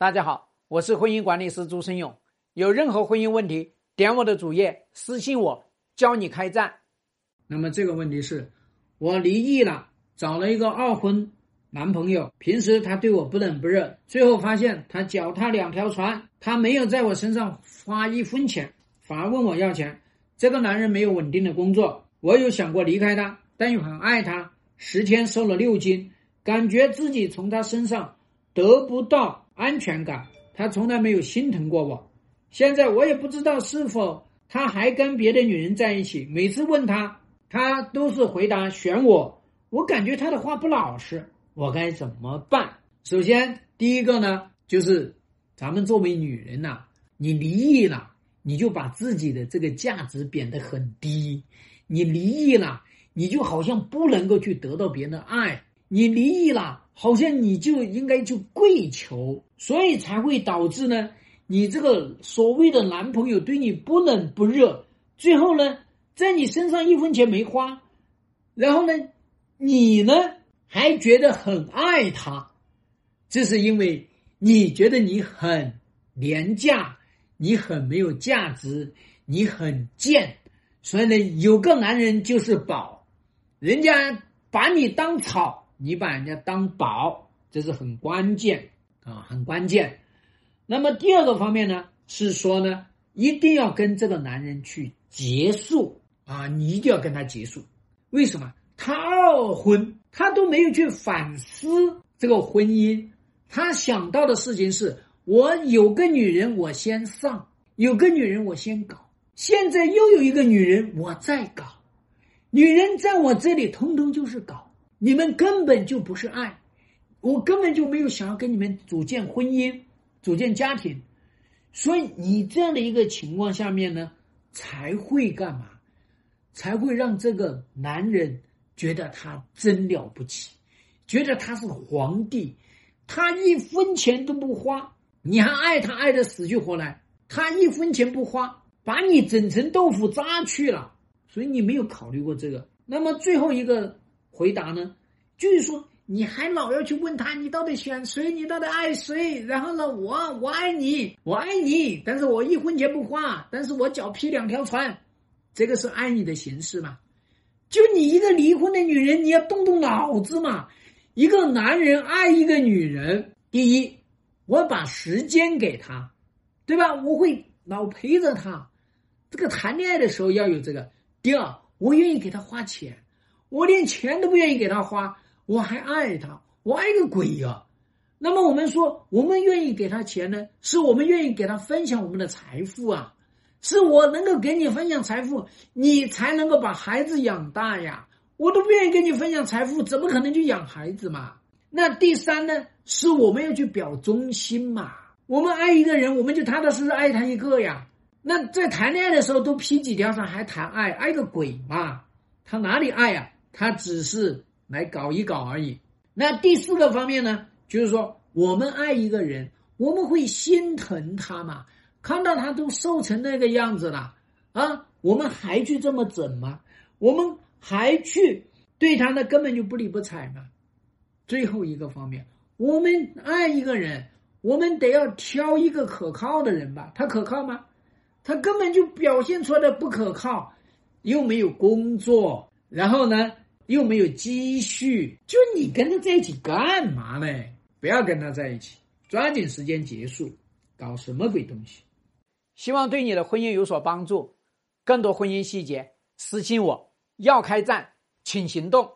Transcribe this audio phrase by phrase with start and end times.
[0.00, 2.16] 大家好，我是婚姻管理师朱生勇。
[2.54, 6.72] 有任何婚姻问题，点我的主页私信我，教你开战。
[7.48, 8.52] 那么这个问题是，
[8.98, 11.32] 我离异了，找了一个二婚
[11.70, 20.00] 男朋友，平时他对我不冷不热，最后发现他脚踏两条船，他没有在我身上花一分钱，反而问我要钱。
[20.36, 24.52] 这个男人没有稳定的工作，我有想过离开他，但又很爱他。
[24.76, 26.12] 十天瘦了六斤，
[26.44, 28.14] 感觉自己从他身上
[28.54, 29.46] 得不到。
[29.58, 32.12] 安全感，他从来没有心疼过我。
[32.52, 36.24] 现在我也不知道是否他还跟别的女人在一起。
[36.30, 37.20] 每次问他，
[37.50, 39.42] 他都是回答选我。
[39.68, 42.70] 我感觉他的话不老实，我该怎么办？
[43.02, 45.16] 首先，第一个呢，就是
[45.56, 46.84] 咱们作为女人呐，
[47.16, 48.10] 你离异了，
[48.42, 51.42] 你就把自己的这个价值贬得很低。
[51.88, 55.64] 你离异了，你就好像不能够去得到别人的爱。
[55.88, 61.10] 你离异了，好像你就应该去跪求，所以才会导致呢，
[61.46, 65.78] 你这个所谓的男朋友对你不冷不热，最后呢，
[66.14, 67.80] 在你身上一分钱没花，
[68.54, 68.92] 然后呢，
[69.56, 70.12] 你呢
[70.66, 72.50] 还觉得很爱他，
[73.30, 75.80] 这是因为你觉得你很
[76.12, 76.98] 廉价，
[77.38, 78.92] 你很没有价值，
[79.24, 80.36] 你很贱，
[80.82, 83.06] 所以呢，有个男人就是宝，
[83.58, 85.64] 人家把你当草。
[85.78, 88.68] 你把人家当宝，这是很关键
[89.04, 90.00] 啊，很关键。
[90.66, 97.62] 那么第二个方面呢，是说呢，一定要跟这个男人去结束啊，你一定要跟他结束。
[98.10, 98.52] 为什么？
[98.76, 101.68] 他二婚，他都没有去反思
[102.18, 103.08] 这个婚姻，
[103.48, 109.08] 他想到的事情是：我有个女人，我先上；有个女人，我先搞。
[109.34, 111.64] 现在又有一个女人，我再搞。
[112.50, 114.67] 女人在我这里，通通就是搞。
[115.00, 116.58] 你们根本就不是爱，
[117.20, 119.80] 我根本就没有想要跟你们组建婚姻、
[120.22, 121.00] 组建家庭，
[121.72, 124.10] 所以你这样的一个情况下面呢，
[124.50, 125.70] 才会干嘛？
[126.52, 128.40] 才会让这个男人
[128.76, 130.50] 觉得他真了不起，
[131.06, 132.56] 觉得他是皇帝，
[133.06, 140.92] 他一分钱都不花，你还爱他爱的死去活来，他一分钱不花，把你整成豆腐渣去了，
[141.28, 142.68] 所以你没有考虑过这个。
[142.84, 143.96] 那么最后一个。
[144.30, 144.94] 回答呢，
[145.38, 148.32] 就是说你还老要去问他，你到底选谁？
[148.32, 149.40] 你到底爱谁？
[149.44, 154.98] 然后呢，我我爱你，我爱你，但是我一分钱不花，但是我脚劈两条船，
[155.54, 156.98] 这个是爱你的形式嘛？
[157.70, 160.68] 就你一个离婚的女人，你要动动脑子嘛？
[161.14, 163.98] 一个男人爱一个女人，第一，
[164.46, 166.10] 我把时间给他，
[166.64, 166.94] 对吧？
[166.94, 168.70] 我会老陪着他，
[169.30, 170.90] 这个谈恋爱的时候要有这个。
[171.20, 172.96] 第二，我愿意给他花钱。
[173.50, 177.62] 我连钱都不愿意给他花，我还爱他，我爱个鬼呀！
[178.18, 183.14] 那么我们说，我们愿意给他钱呢，是我们愿意给他分享我们的财富啊，
[183.62, 188.08] 是我能够给你分享财富，你才能够把孩子养大呀。
[188.36, 191.36] 我都不愿意跟你分享财富，怎么可能去养孩子嘛？
[191.70, 194.92] 那第三呢，是我们要去表忠心嘛？
[195.24, 197.86] 我们爱一个人，我们就踏踏实实爱他一个呀。
[198.20, 202.02] 那在谈恋爱的时候都劈几条上还谈爱，爱个鬼嘛？
[202.44, 203.30] 他哪里爱呀？
[203.50, 205.80] 他只是来搞一搞而已。
[206.14, 211.66] 那第四个方面呢，就是说，我们爱一个人，我们会心疼他嘛？
[212.02, 214.14] 看到他都瘦成那个样子了，
[214.52, 216.60] 啊，我们还去这么整吗？
[216.98, 218.46] 我们还去
[218.78, 219.24] 对他呢？
[219.24, 220.46] 根本就不理不睬嘛。
[221.26, 222.26] 最后一个方面，
[222.56, 224.06] 我们爱一个人，
[224.40, 226.92] 我们得要挑一个可靠的人吧？
[226.94, 227.64] 他可靠吗？
[228.24, 230.52] 他根本就表现出来的不可靠，
[231.02, 233.32] 又没有工作，然后呢？
[233.68, 237.44] 又没有积蓄，就你跟他在一起干嘛呢？
[237.80, 240.32] 不要跟他在一起，抓紧时间结束，
[240.76, 241.82] 搞什么鬼东西？
[242.54, 244.34] 希望对你的婚姻有所帮助。
[244.84, 246.92] 更多婚姻细节，私信我。
[247.16, 247.92] 要开战，
[248.24, 248.90] 请行动。